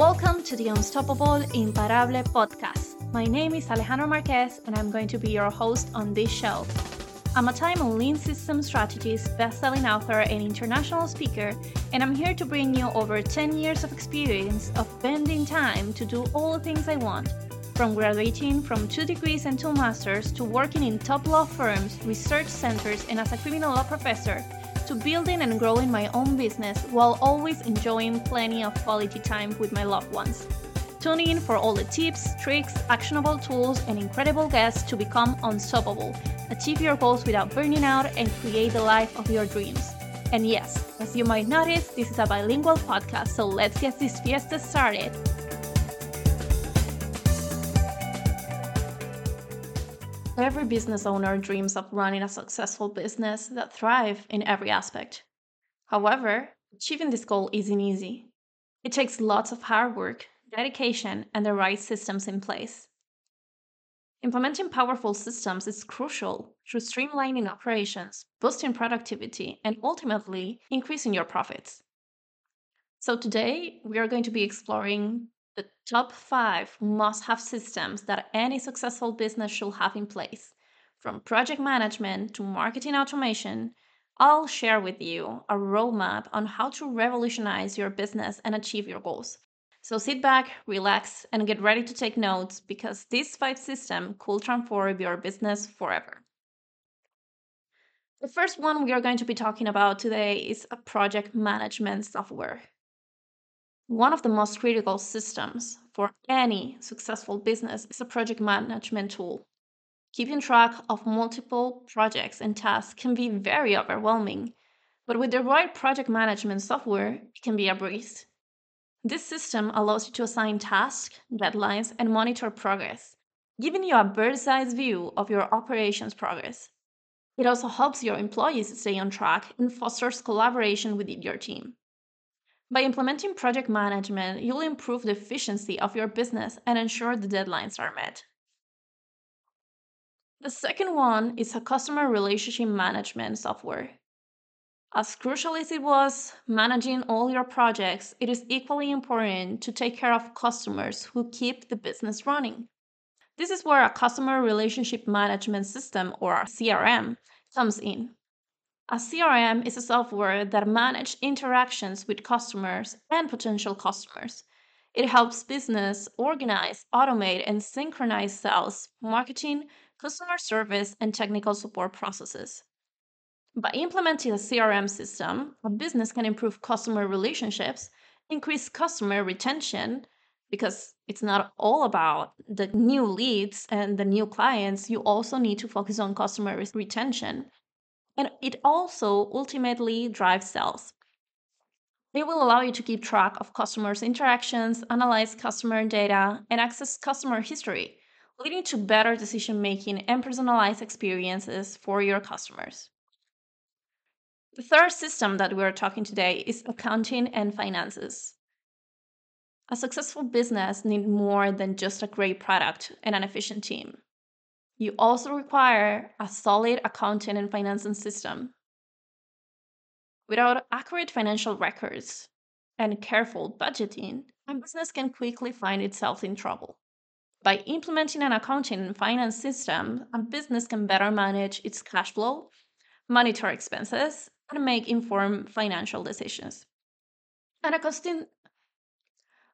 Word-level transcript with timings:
Welcome 0.00 0.42
to 0.44 0.56
the 0.56 0.68
Unstoppable 0.68 1.42
Imparable 1.52 2.22
podcast. 2.32 3.12
My 3.12 3.26
name 3.26 3.52
is 3.52 3.66
Alejandra 3.66 4.08
Marques, 4.08 4.62
and 4.64 4.74
I'm 4.78 4.90
going 4.90 5.06
to 5.08 5.18
be 5.18 5.30
your 5.30 5.50
host 5.50 5.90
on 5.94 6.14
this 6.14 6.30
show. 6.30 6.66
I'm 7.36 7.48
a 7.48 7.52
time 7.52 7.82
and 7.82 7.98
lean 7.98 8.16
system 8.16 8.62
strategist, 8.62 9.36
best-selling 9.36 9.84
author, 9.84 10.20
and 10.20 10.40
international 10.40 11.06
speaker, 11.06 11.52
and 11.92 12.02
I'm 12.02 12.14
here 12.14 12.32
to 12.32 12.46
bring 12.46 12.74
you 12.74 12.88
over 12.94 13.20
10 13.20 13.58
years 13.58 13.84
of 13.84 13.92
experience 13.92 14.72
of 14.76 14.88
bending 15.02 15.44
time 15.44 15.92
to 15.92 16.06
do 16.06 16.24
all 16.32 16.54
the 16.54 16.64
things 16.64 16.88
I 16.88 16.96
want, 16.96 17.28
from 17.74 17.94
graduating 17.94 18.62
from 18.62 18.88
two 18.88 19.04
degrees 19.04 19.44
and 19.44 19.58
two 19.58 19.74
masters 19.74 20.32
to 20.32 20.44
working 20.44 20.82
in 20.82 20.98
top 20.98 21.26
law 21.26 21.44
firms, 21.44 21.98
research 22.06 22.46
centers, 22.46 23.06
and 23.10 23.20
as 23.20 23.34
a 23.34 23.36
criminal 23.36 23.74
law 23.74 23.82
professor 23.82 24.42
to 24.90 24.96
building 24.96 25.42
and 25.42 25.56
growing 25.56 25.88
my 25.88 26.08
own 26.14 26.36
business 26.36 26.82
while 26.90 27.16
always 27.22 27.60
enjoying 27.60 28.18
plenty 28.18 28.64
of 28.64 28.74
quality 28.82 29.20
time 29.20 29.56
with 29.60 29.70
my 29.70 29.84
loved 29.84 30.12
ones. 30.12 30.48
Tune 30.98 31.20
in 31.20 31.38
for 31.38 31.56
all 31.56 31.74
the 31.74 31.84
tips, 31.84 32.30
tricks, 32.42 32.74
actionable 32.88 33.38
tools, 33.38 33.80
and 33.86 34.00
incredible 34.00 34.48
guests 34.48 34.82
to 34.90 34.96
become 34.96 35.36
unstoppable, 35.44 36.16
achieve 36.50 36.80
your 36.80 36.96
goals 36.96 37.24
without 37.24 37.54
burning 37.54 37.84
out, 37.84 38.06
and 38.16 38.28
create 38.42 38.72
the 38.72 38.82
life 38.82 39.16
of 39.16 39.30
your 39.30 39.46
dreams. 39.46 39.92
And 40.32 40.44
yes, 40.44 40.84
as 40.98 41.14
you 41.14 41.24
might 41.24 41.46
notice, 41.46 41.86
this 41.90 42.10
is 42.10 42.18
a 42.18 42.26
bilingual 42.26 42.76
podcast, 42.76 43.28
so 43.28 43.46
let's 43.46 43.80
get 43.80 43.96
this 43.96 44.18
fiesta 44.18 44.58
started. 44.58 45.12
Every 50.40 50.64
business 50.64 51.04
owner 51.04 51.36
dreams 51.36 51.76
of 51.76 51.92
running 51.92 52.22
a 52.22 52.28
successful 52.28 52.88
business 52.88 53.48
that 53.48 53.74
thrives 53.74 54.24
in 54.30 54.42
every 54.44 54.70
aspect. 54.70 55.22
However, 55.88 56.48
achieving 56.72 57.10
this 57.10 57.26
goal 57.26 57.50
isn't 57.52 57.78
easy. 57.78 58.30
It 58.82 58.92
takes 58.92 59.20
lots 59.20 59.52
of 59.52 59.64
hard 59.64 59.94
work, 59.94 60.28
dedication, 60.50 61.26
and 61.34 61.44
the 61.44 61.52
right 61.52 61.78
systems 61.78 62.26
in 62.26 62.40
place. 62.40 62.88
Implementing 64.22 64.70
powerful 64.70 65.12
systems 65.12 65.68
is 65.68 65.84
crucial 65.84 66.56
through 66.66 66.80
streamlining 66.80 67.46
operations, 67.46 68.24
boosting 68.40 68.72
productivity, 68.72 69.60
and 69.62 69.76
ultimately 69.82 70.58
increasing 70.70 71.12
your 71.12 71.24
profits. 71.24 71.82
So, 72.98 73.14
today 73.14 73.82
we 73.84 73.98
are 73.98 74.08
going 74.08 74.22
to 74.22 74.30
be 74.30 74.42
exploring 74.42 75.28
the 75.56 75.66
top 75.88 76.12
five 76.12 76.76
must 76.80 77.24
have 77.24 77.40
systems 77.40 78.02
that 78.02 78.30
any 78.34 78.58
successful 78.58 79.12
business 79.12 79.50
should 79.50 79.74
have 79.74 79.96
in 79.96 80.06
place. 80.06 80.54
From 80.98 81.20
project 81.20 81.60
management 81.60 82.34
to 82.34 82.42
marketing 82.42 82.94
automation, 82.94 83.74
I'll 84.18 84.46
share 84.46 84.80
with 84.80 85.00
you 85.00 85.44
a 85.48 85.54
roadmap 85.54 86.26
on 86.32 86.44
how 86.46 86.70
to 86.70 86.92
revolutionize 86.92 87.78
your 87.78 87.88
business 87.90 88.40
and 88.44 88.54
achieve 88.54 88.86
your 88.86 89.00
goals. 89.00 89.38
So 89.82 89.96
sit 89.96 90.20
back, 90.20 90.50
relax, 90.66 91.24
and 91.32 91.46
get 91.46 91.62
ready 91.62 91.82
to 91.82 91.94
take 91.94 92.18
notes 92.18 92.60
because 92.60 93.06
this 93.10 93.34
five 93.34 93.58
system 93.58 94.16
could 94.18 94.42
transform 94.42 95.00
your 95.00 95.16
business 95.16 95.66
forever. 95.66 96.22
The 98.20 98.28
first 98.28 98.58
one 98.58 98.84
we 98.84 98.92
are 98.92 99.00
going 99.00 99.16
to 99.16 99.24
be 99.24 99.34
talking 99.34 99.66
about 99.66 99.98
today 99.98 100.36
is 100.36 100.66
a 100.70 100.76
project 100.76 101.34
management 101.34 102.04
software. 102.04 102.60
One 103.90 104.12
of 104.12 104.22
the 104.22 104.28
most 104.28 104.60
critical 104.60 104.98
systems 104.98 105.80
for 105.94 106.12
any 106.28 106.76
successful 106.78 107.38
business 107.38 107.88
is 107.90 108.00
a 108.00 108.04
project 108.04 108.38
management 108.38 109.10
tool. 109.10 109.42
Keeping 110.12 110.40
track 110.40 110.76
of 110.88 111.04
multiple 111.04 111.82
projects 111.92 112.40
and 112.40 112.56
tasks 112.56 112.94
can 112.94 113.14
be 113.14 113.28
very 113.30 113.76
overwhelming, 113.76 114.54
but 115.08 115.18
with 115.18 115.32
the 115.32 115.42
right 115.42 115.74
project 115.74 116.08
management 116.08 116.62
software, 116.62 117.14
it 117.14 117.42
can 117.42 117.56
be 117.56 117.68
a 117.68 117.74
breeze. 117.74 118.26
This 119.02 119.26
system 119.26 119.72
allows 119.74 120.06
you 120.06 120.12
to 120.12 120.22
assign 120.22 120.60
tasks, 120.60 121.18
deadlines, 121.32 121.92
and 121.98 122.12
monitor 122.12 122.48
progress, 122.48 123.16
giving 123.60 123.82
you 123.82 123.96
a 123.96 124.04
bird's 124.04 124.46
eye 124.46 124.66
view 124.66 125.12
of 125.16 125.30
your 125.30 125.52
operations 125.52 126.14
progress. 126.14 126.68
It 127.36 127.44
also 127.44 127.66
helps 127.66 128.04
your 128.04 128.18
employees 128.18 128.80
stay 128.80 129.00
on 129.00 129.10
track 129.10 129.46
and 129.58 129.72
fosters 129.72 130.22
collaboration 130.22 130.96
within 130.96 131.22
your 131.22 131.38
team. 131.38 131.74
By 132.72 132.82
implementing 132.82 133.34
project 133.34 133.68
management, 133.68 134.42
you'll 134.42 134.60
improve 134.60 135.02
the 135.02 135.10
efficiency 135.10 135.80
of 135.80 135.96
your 135.96 136.06
business 136.06 136.58
and 136.66 136.78
ensure 136.78 137.16
the 137.16 137.26
deadlines 137.26 137.80
are 137.80 137.92
met. 137.94 138.22
The 140.40 140.50
second 140.50 140.94
one 140.94 141.36
is 141.36 141.54
a 141.54 141.60
customer 141.60 142.08
relationship 142.08 142.68
management 142.68 143.38
software. 143.38 143.90
As 144.94 145.16
crucial 145.16 145.56
as 145.56 145.72
it 145.72 145.82
was 145.82 146.32
managing 146.46 147.02
all 147.02 147.30
your 147.30 147.44
projects, 147.44 148.14
it 148.20 148.28
is 148.28 148.44
equally 148.48 148.90
important 148.90 149.62
to 149.62 149.72
take 149.72 149.96
care 149.96 150.14
of 150.14 150.34
customers 150.34 151.04
who 151.04 151.28
keep 151.30 151.68
the 151.68 151.76
business 151.76 152.24
running. 152.24 152.68
This 153.36 153.50
is 153.50 153.64
where 153.64 153.84
a 153.84 153.90
customer 153.90 154.42
relationship 154.42 155.08
management 155.08 155.66
system 155.66 156.14
or 156.20 156.44
CRM 156.44 157.16
comes 157.54 157.78
in. 157.78 158.14
A 158.92 158.96
CRM 158.96 159.64
is 159.68 159.76
a 159.76 159.82
software 159.82 160.44
that 160.44 160.66
manages 160.66 161.16
interactions 161.22 162.08
with 162.08 162.24
customers 162.24 162.96
and 163.08 163.30
potential 163.30 163.76
customers. 163.76 164.42
It 164.94 165.08
helps 165.08 165.44
business 165.44 166.08
organize, 166.18 166.84
automate, 166.92 167.44
and 167.46 167.62
synchronize 167.62 168.36
sales, 168.36 168.88
marketing, 169.00 169.68
customer 170.00 170.38
service, 170.38 170.96
and 171.00 171.14
technical 171.14 171.54
support 171.54 171.92
processes. 171.92 172.64
By 173.54 173.70
implementing 173.74 174.32
a 174.32 174.38
CRM 174.38 174.90
system, 174.90 175.54
a 175.62 175.70
business 175.70 176.10
can 176.10 176.26
improve 176.26 176.60
customer 176.60 177.06
relationships, 177.06 177.90
increase 178.28 178.68
customer 178.68 179.22
retention, 179.22 180.04
because 180.50 180.94
it's 181.06 181.22
not 181.22 181.52
all 181.58 181.84
about 181.84 182.32
the 182.48 182.66
new 182.66 183.04
leads 183.04 183.68
and 183.70 183.96
the 183.96 184.04
new 184.04 184.26
clients, 184.26 184.90
you 184.90 184.98
also 185.04 185.38
need 185.38 185.60
to 185.60 185.68
focus 185.68 186.00
on 186.00 186.12
customer 186.12 186.56
retention 186.74 187.46
and 188.16 188.30
it 188.42 188.56
also 188.64 189.30
ultimately 189.32 190.08
drives 190.08 190.50
sales. 190.50 190.92
It 192.12 192.26
will 192.26 192.42
allow 192.42 192.60
you 192.60 192.72
to 192.72 192.82
keep 192.82 193.02
track 193.02 193.36
of 193.38 193.54
customers' 193.54 194.02
interactions, 194.02 194.82
analyze 194.90 195.34
customer 195.34 195.84
data, 195.84 196.44
and 196.50 196.60
access 196.60 196.96
customer 196.96 197.40
history, 197.40 197.98
leading 198.38 198.64
to 198.64 198.76
better 198.76 199.14
decision 199.14 199.62
making 199.62 200.00
and 200.02 200.22
personalized 200.22 200.82
experiences 200.82 201.76
for 201.76 202.02
your 202.02 202.20
customers. 202.20 202.90
The 204.54 204.62
third 204.62 204.90
system 204.90 205.36
that 205.36 205.56
we're 205.56 205.70
talking 205.70 206.02
today 206.02 206.42
is 206.46 206.64
accounting 206.66 207.28
and 207.28 207.54
finances. 207.54 208.34
A 209.70 209.76
successful 209.76 210.24
business 210.24 210.84
needs 210.84 211.06
more 211.06 211.52
than 211.52 211.76
just 211.76 212.02
a 212.02 212.08
great 212.08 212.40
product 212.40 212.90
and 213.04 213.14
an 213.14 213.22
efficient 213.22 213.62
team. 213.62 213.98
You 214.80 214.94
also 214.98 215.34
require 215.34 216.10
a 216.18 216.26
solid 216.26 216.80
accounting 216.86 217.36
and 217.36 217.50
financing 217.50 217.92
system. 217.92 218.54
Without 220.26 220.64
accurate 220.72 221.10
financial 221.10 221.54
records 221.54 222.30
and 222.78 222.98
careful 222.98 223.58
budgeting, 223.60 224.22
a 224.48 224.54
business 224.54 224.90
can 224.90 225.10
quickly 225.10 225.52
find 225.52 225.82
itself 225.82 226.24
in 226.24 226.34
trouble. 226.34 226.78
By 227.42 227.58
implementing 227.66 228.22
an 228.22 228.32
accounting 228.32 228.80
and 228.80 228.96
finance 228.96 229.36
system, 229.36 230.06
a 230.14 230.18
business 230.18 230.66
can 230.66 230.86
better 230.86 231.10
manage 231.10 231.60
its 231.62 231.82
cash 231.82 232.14
flow, 232.14 232.48
monitor 233.06 233.48
expenses, 233.48 234.30
and 234.50 234.64
make 234.64 234.88
informed 234.88 235.50
financial 235.50 236.02
decisions. 236.02 236.64
An 237.62 237.74
accounting 237.74 238.24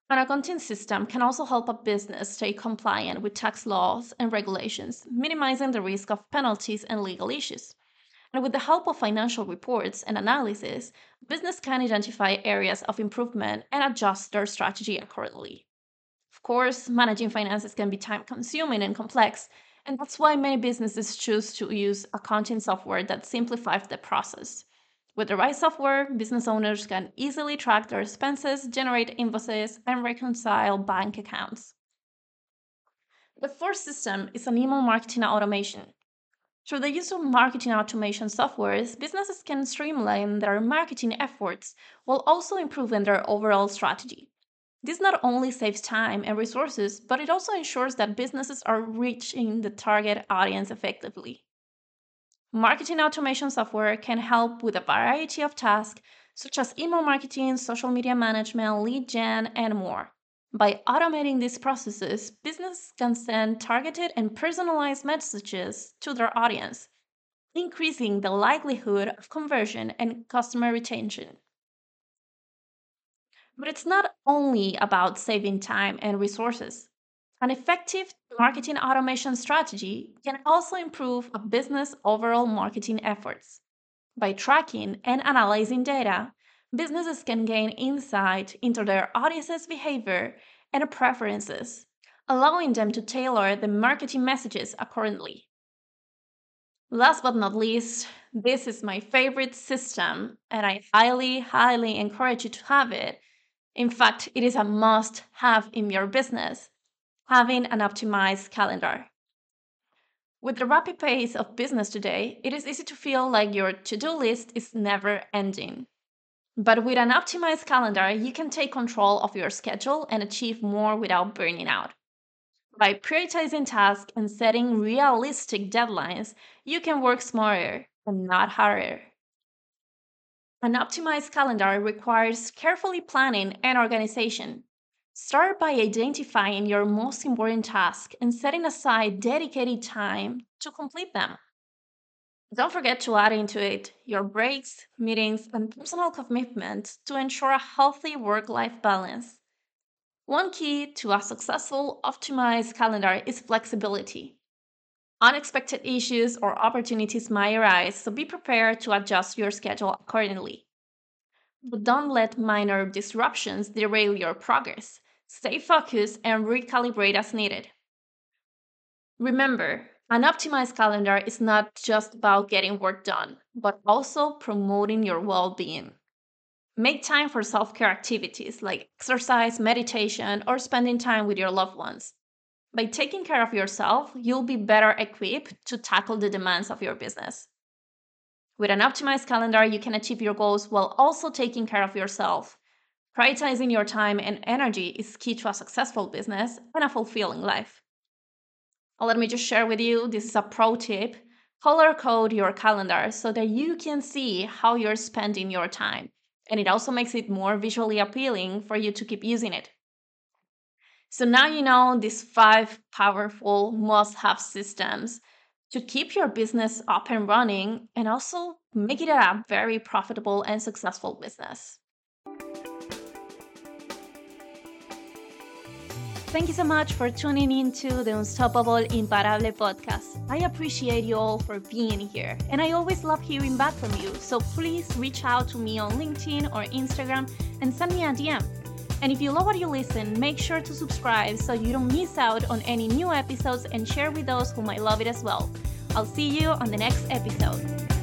an 0.08 0.18
accounting 0.18 0.60
system 0.60 1.04
can 1.04 1.20
also 1.20 1.44
help 1.44 1.68
a 1.68 1.74
business 1.74 2.34
stay 2.34 2.52
compliant 2.52 3.22
with 3.22 3.34
tax 3.34 3.66
laws 3.66 4.14
and 4.20 4.32
regulations, 4.32 5.04
minimizing 5.10 5.72
the 5.72 5.82
risk 5.82 6.12
of 6.12 6.30
penalties 6.30 6.84
and 6.84 7.02
legal 7.02 7.28
issues. 7.28 7.74
And 8.32 8.40
with 8.40 8.52
the 8.52 8.60
help 8.60 8.86
of 8.86 8.98
financial 8.98 9.44
reports 9.44 10.04
and 10.04 10.16
analysis, 10.16 10.92
business 11.26 11.58
can 11.58 11.80
identify 11.80 12.36
areas 12.44 12.82
of 12.82 13.00
improvement 13.00 13.64
and 13.72 13.82
adjust 13.82 14.30
their 14.30 14.46
strategy 14.46 14.96
accordingly. 14.98 15.66
Of 16.32 16.42
course, 16.42 16.88
managing 16.88 17.30
finances 17.30 17.74
can 17.74 17.90
be 17.90 17.96
time 17.96 18.22
consuming 18.24 18.82
and 18.82 18.94
complex, 18.94 19.48
and 19.86 19.98
that's 19.98 20.20
why 20.20 20.36
many 20.36 20.56
businesses 20.56 21.16
choose 21.16 21.52
to 21.54 21.74
use 21.74 22.06
accounting 22.12 22.60
software 22.60 23.02
that 23.02 23.26
simplifies 23.26 23.88
the 23.88 23.98
process. 23.98 24.66
With 25.16 25.28
the 25.28 25.36
right 25.36 25.56
software, 25.56 26.12
business 26.12 26.46
owners 26.46 26.86
can 26.86 27.10
easily 27.16 27.56
track 27.56 27.88
their 27.88 28.02
expenses, 28.02 28.68
generate 28.68 29.14
invoices, 29.16 29.80
and 29.86 30.04
reconcile 30.04 30.76
bank 30.76 31.16
accounts. 31.16 31.74
The 33.40 33.48
fourth 33.48 33.78
system 33.78 34.28
is 34.34 34.46
an 34.46 34.58
email 34.58 34.82
marketing 34.82 35.24
automation. 35.24 35.94
Through 36.68 36.80
the 36.80 36.90
use 36.90 37.12
of 37.12 37.24
marketing 37.24 37.72
automation 37.72 38.26
softwares, 38.26 38.98
businesses 38.98 39.42
can 39.42 39.64
streamline 39.64 40.40
their 40.40 40.60
marketing 40.60 41.18
efforts 41.18 41.74
while 42.04 42.22
also 42.26 42.56
improving 42.56 43.04
their 43.04 43.28
overall 43.28 43.68
strategy. 43.68 44.30
This 44.82 45.00
not 45.00 45.18
only 45.22 45.50
saves 45.50 45.80
time 45.80 46.24
and 46.26 46.36
resources, 46.36 47.00
but 47.00 47.20
it 47.20 47.30
also 47.30 47.52
ensures 47.54 47.94
that 47.94 48.16
businesses 48.16 48.62
are 48.64 48.82
reaching 48.82 49.62
the 49.62 49.70
target 49.70 50.26
audience 50.28 50.70
effectively. 50.70 51.46
Marketing 52.56 53.00
automation 53.00 53.50
software 53.50 53.98
can 53.98 54.16
help 54.16 54.62
with 54.62 54.76
a 54.76 54.80
variety 54.80 55.42
of 55.42 55.54
tasks 55.54 56.00
such 56.34 56.56
as 56.56 56.72
email 56.78 57.02
marketing, 57.02 57.58
social 57.58 57.90
media 57.90 58.14
management, 58.14 58.80
lead 58.82 59.10
gen, 59.10 59.48
and 59.48 59.74
more. 59.74 60.14
By 60.54 60.80
automating 60.88 61.38
these 61.38 61.58
processes, 61.58 62.30
businesses 62.30 62.94
can 62.96 63.14
send 63.14 63.60
targeted 63.60 64.10
and 64.16 64.34
personalized 64.34 65.04
messages 65.04 65.92
to 66.00 66.14
their 66.14 66.34
audience, 66.36 66.88
increasing 67.54 68.22
the 68.22 68.30
likelihood 68.30 69.08
of 69.08 69.28
conversion 69.28 69.90
and 69.98 70.26
customer 70.26 70.72
retention. 70.72 71.36
But 73.58 73.68
it's 73.68 73.84
not 73.84 74.14
only 74.24 74.76
about 74.76 75.18
saving 75.18 75.60
time 75.60 75.98
and 76.00 76.18
resources. 76.18 76.88
An 77.42 77.50
effective 77.50 78.14
marketing 78.38 78.78
automation 78.78 79.36
strategy 79.36 80.14
can 80.24 80.40
also 80.46 80.74
improve 80.74 81.30
a 81.34 81.38
business 81.38 81.94
overall 82.02 82.46
marketing 82.46 83.04
efforts. 83.04 83.60
By 84.16 84.32
tracking 84.32 85.00
and 85.04 85.22
analyzing 85.22 85.82
data, 85.82 86.32
businesses 86.74 87.22
can 87.22 87.44
gain 87.44 87.70
insight 87.70 88.56
into 88.62 88.84
their 88.84 89.10
audience's 89.14 89.66
behavior 89.66 90.36
and 90.72 90.90
preferences, 90.90 91.84
allowing 92.26 92.72
them 92.72 92.90
to 92.92 93.02
tailor 93.02 93.54
the 93.54 93.68
marketing 93.68 94.24
messages 94.24 94.74
accordingly. 94.78 95.46
Last 96.90 97.22
but 97.22 97.36
not 97.36 97.54
least, 97.54 98.08
this 98.32 98.66
is 98.66 98.82
my 98.82 98.98
favorite 98.98 99.54
system, 99.54 100.38
and 100.50 100.64
I 100.64 100.80
highly, 100.94 101.40
highly 101.40 101.98
encourage 101.98 102.44
you 102.44 102.50
to 102.50 102.64
have 102.64 102.92
it. 102.92 103.20
In 103.74 103.90
fact, 103.90 104.30
it 104.34 104.42
is 104.42 104.56
a 104.56 104.64
must 104.64 105.22
have 105.32 105.68
in 105.74 105.90
your 105.90 106.06
business 106.06 106.70
having 107.28 107.66
an 107.66 107.80
optimized 107.80 108.50
calendar. 108.50 109.06
With 110.40 110.58
the 110.58 110.66
rapid 110.66 110.98
pace 110.98 111.34
of 111.34 111.56
business 111.56 111.88
today, 111.88 112.40
it 112.44 112.52
is 112.52 112.66
easy 112.66 112.84
to 112.84 112.94
feel 112.94 113.28
like 113.28 113.54
your 113.54 113.72
to 113.72 113.96
do 113.96 114.12
list 114.12 114.52
is 114.54 114.74
never 114.74 115.22
ending. 115.32 115.86
But 116.56 116.84
with 116.84 116.96
an 116.96 117.10
optimized 117.10 117.66
calendar, 117.66 118.10
you 118.10 118.32
can 118.32 118.48
take 118.48 118.72
control 118.72 119.20
of 119.20 119.36
your 119.36 119.50
schedule 119.50 120.06
and 120.08 120.22
achieve 120.22 120.62
more 120.62 120.96
without 120.96 121.34
burning 121.34 121.68
out. 121.68 121.92
By 122.78 122.94
prioritizing 122.94 123.66
tasks 123.66 124.12
and 124.14 124.30
setting 124.30 124.78
realistic 124.78 125.70
deadlines, 125.70 126.34
you 126.64 126.80
can 126.80 127.00
work 127.00 127.22
smarter 127.22 127.88
and 128.06 128.24
not 128.24 128.50
harder. 128.50 129.00
An 130.62 130.74
optimized 130.74 131.32
calendar 131.32 131.80
requires 131.80 132.50
carefully 132.50 133.00
planning 133.00 133.56
and 133.62 133.76
organization. 133.76 134.64
Start 135.18 135.58
by 135.58 135.70
identifying 135.70 136.66
your 136.66 136.84
most 136.84 137.24
important 137.24 137.64
tasks 137.64 138.14
and 138.20 138.34
setting 138.34 138.66
aside 138.66 139.18
dedicated 139.18 139.82
time 139.82 140.42
to 140.60 140.70
complete 140.70 141.14
them. 141.14 141.38
Don't 142.54 142.70
forget 142.70 143.00
to 143.00 143.16
add 143.16 143.32
into 143.32 143.58
it 143.58 143.94
your 144.04 144.22
breaks, 144.22 144.86
meetings, 144.98 145.48
and 145.54 145.74
personal 145.74 146.10
commitments 146.10 146.98
to 147.06 147.16
ensure 147.16 147.52
a 147.52 147.58
healthy 147.58 148.14
work 148.14 148.50
life 148.50 148.82
balance. 148.82 149.38
One 150.26 150.50
key 150.50 150.92
to 150.92 151.12
a 151.12 151.22
successful, 151.22 151.98
optimized 152.04 152.74
calendar 152.74 153.22
is 153.24 153.40
flexibility. 153.40 154.36
Unexpected 155.22 155.80
issues 155.82 156.36
or 156.36 156.58
opportunities 156.58 157.30
might 157.30 157.54
arise, 157.54 157.94
so 157.94 158.10
be 158.10 158.26
prepared 158.26 158.80
to 158.80 158.92
adjust 158.92 159.38
your 159.38 159.50
schedule 159.50 159.94
accordingly. 159.94 160.66
But 161.62 161.84
don't 161.84 162.10
let 162.10 162.36
minor 162.36 162.84
disruptions 162.84 163.70
derail 163.70 164.14
your 164.14 164.34
progress. 164.34 165.00
Stay 165.28 165.58
focused 165.58 166.20
and 166.24 166.44
recalibrate 166.46 167.14
as 167.14 167.34
needed. 167.34 167.68
Remember, 169.18 169.90
an 170.08 170.22
optimized 170.22 170.76
calendar 170.76 171.16
is 171.16 171.40
not 171.40 171.74
just 171.74 172.14
about 172.14 172.48
getting 172.48 172.78
work 172.78 173.02
done, 173.02 173.38
but 173.54 173.80
also 173.84 174.30
promoting 174.32 175.02
your 175.02 175.20
well 175.20 175.50
being. 175.54 175.92
Make 176.76 177.02
time 177.02 177.28
for 177.28 177.42
self 177.42 177.74
care 177.74 177.90
activities 177.90 178.62
like 178.62 178.90
exercise, 179.00 179.58
meditation, 179.58 180.44
or 180.46 180.58
spending 180.58 180.98
time 180.98 181.26
with 181.26 181.38
your 181.38 181.50
loved 181.50 181.76
ones. 181.76 182.14
By 182.72 182.84
taking 182.84 183.24
care 183.24 183.42
of 183.42 183.54
yourself, 183.54 184.12
you'll 184.14 184.42
be 184.42 184.56
better 184.56 184.90
equipped 184.90 185.54
to 185.66 185.78
tackle 185.78 186.18
the 186.18 186.30
demands 186.30 186.70
of 186.70 186.82
your 186.82 186.94
business. 186.94 187.48
With 188.58 188.70
an 188.70 188.80
optimized 188.80 189.26
calendar, 189.26 189.64
you 189.64 189.80
can 189.80 189.94
achieve 189.94 190.22
your 190.22 190.34
goals 190.34 190.70
while 190.70 190.94
also 190.98 191.30
taking 191.30 191.66
care 191.66 191.82
of 191.82 191.96
yourself 191.96 192.58
Prioritizing 193.16 193.72
your 193.72 193.84
time 193.84 194.20
and 194.20 194.40
energy 194.42 194.88
is 194.88 195.16
key 195.16 195.34
to 195.36 195.48
a 195.48 195.54
successful 195.54 196.08
business 196.08 196.58
and 196.74 196.84
a 196.84 196.88
fulfilling 196.88 197.40
life. 197.40 197.80
Let 199.00 199.18
me 199.18 199.26
just 199.26 199.44
share 199.44 199.64
with 199.64 199.80
you 199.80 200.06
this 200.06 200.26
is 200.26 200.36
a 200.36 200.42
pro 200.42 200.76
tip. 200.76 201.16
Color 201.62 201.94
code 201.94 202.34
your 202.34 202.52
calendar 202.52 203.10
so 203.10 203.32
that 203.32 203.48
you 203.48 203.76
can 203.76 204.02
see 204.02 204.42
how 204.42 204.74
you're 204.74 204.96
spending 204.96 205.50
your 205.50 205.66
time. 205.66 206.10
And 206.50 206.60
it 206.60 206.68
also 206.68 206.92
makes 206.92 207.14
it 207.14 207.30
more 207.30 207.56
visually 207.56 207.98
appealing 207.98 208.60
for 208.60 208.76
you 208.76 208.92
to 208.92 209.04
keep 209.06 209.24
using 209.24 209.54
it. 209.54 209.70
So 211.08 211.24
now 211.24 211.46
you 211.46 211.62
know 211.62 211.98
these 211.98 212.22
five 212.22 212.78
powerful 212.92 213.72
must 213.72 214.16
have 214.16 214.38
systems 214.38 215.20
to 215.70 215.80
keep 215.80 216.14
your 216.14 216.28
business 216.28 216.82
up 216.86 217.10
and 217.10 217.26
running 217.26 217.88
and 217.96 218.08
also 218.08 218.58
make 218.74 219.00
it 219.00 219.08
a 219.08 219.42
very 219.48 219.78
profitable 219.78 220.42
and 220.42 220.62
successful 220.62 221.14
business. 221.14 221.78
Thank 226.28 226.48
you 226.48 226.54
so 226.54 226.64
much 226.64 226.92
for 226.92 227.08
tuning 227.08 227.50
into 227.52 228.02
the 228.02 228.18
Unstoppable 228.18 228.76
Imparable 228.76 229.52
podcast. 229.52 230.20
I 230.28 230.38
appreciate 230.38 231.04
you 231.04 231.16
all 231.16 231.38
for 231.38 231.60
being 231.60 232.00
here, 232.00 232.36
and 232.50 232.60
I 232.60 232.72
always 232.72 233.04
love 233.04 233.22
hearing 233.22 233.56
back 233.56 233.72
from 233.72 233.94
you. 234.00 234.12
So 234.16 234.40
please 234.40 234.94
reach 234.96 235.24
out 235.24 235.48
to 235.48 235.58
me 235.58 235.78
on 235.78 235.92
LinkedIn 235.92 236.46
or 236.54 236.64
Instagram 236.74 237.30
and 237.62 237.72
send 237.72 237.94
me 237.94 238.04
a 238.04 238.08
DM. 238.08 238.44
And 239.02 239.12
if 239.12 239.22
you 239.22 239.30
love 239.30 239.46
what 239.46 239.58
you 239.58 239.68
listen, 239.68 240.18
make 240.18 240.38
sure 240.38 240.60
to 240.60 240.74
subscribe 240.74 241.38
so 241.38 241.52
you 241.52 241.72
don't 241.72 241.88
miss 241.88 242.18
out 242.18 242.48
on 242.50 242.60
any 242.62 242.88
new 242.88 243.12
episodes 243.12 243.64
and 243.66 243.86
share 243.86 244.10
with 244.10 244.26
those 244.26 244.52
who 244.52 244.62
might 244.62 244.82
love 244.82 245.00
it 245.00 245.06
as 245.06 245.22
well. 245.22 245.48
I'll 245.94 246.06
see 246.06 246.28
you 246.28 246.48
on 246.48 246.70
the 246.70 246.76
next 246.76 247.06
episode. 247.08 247.95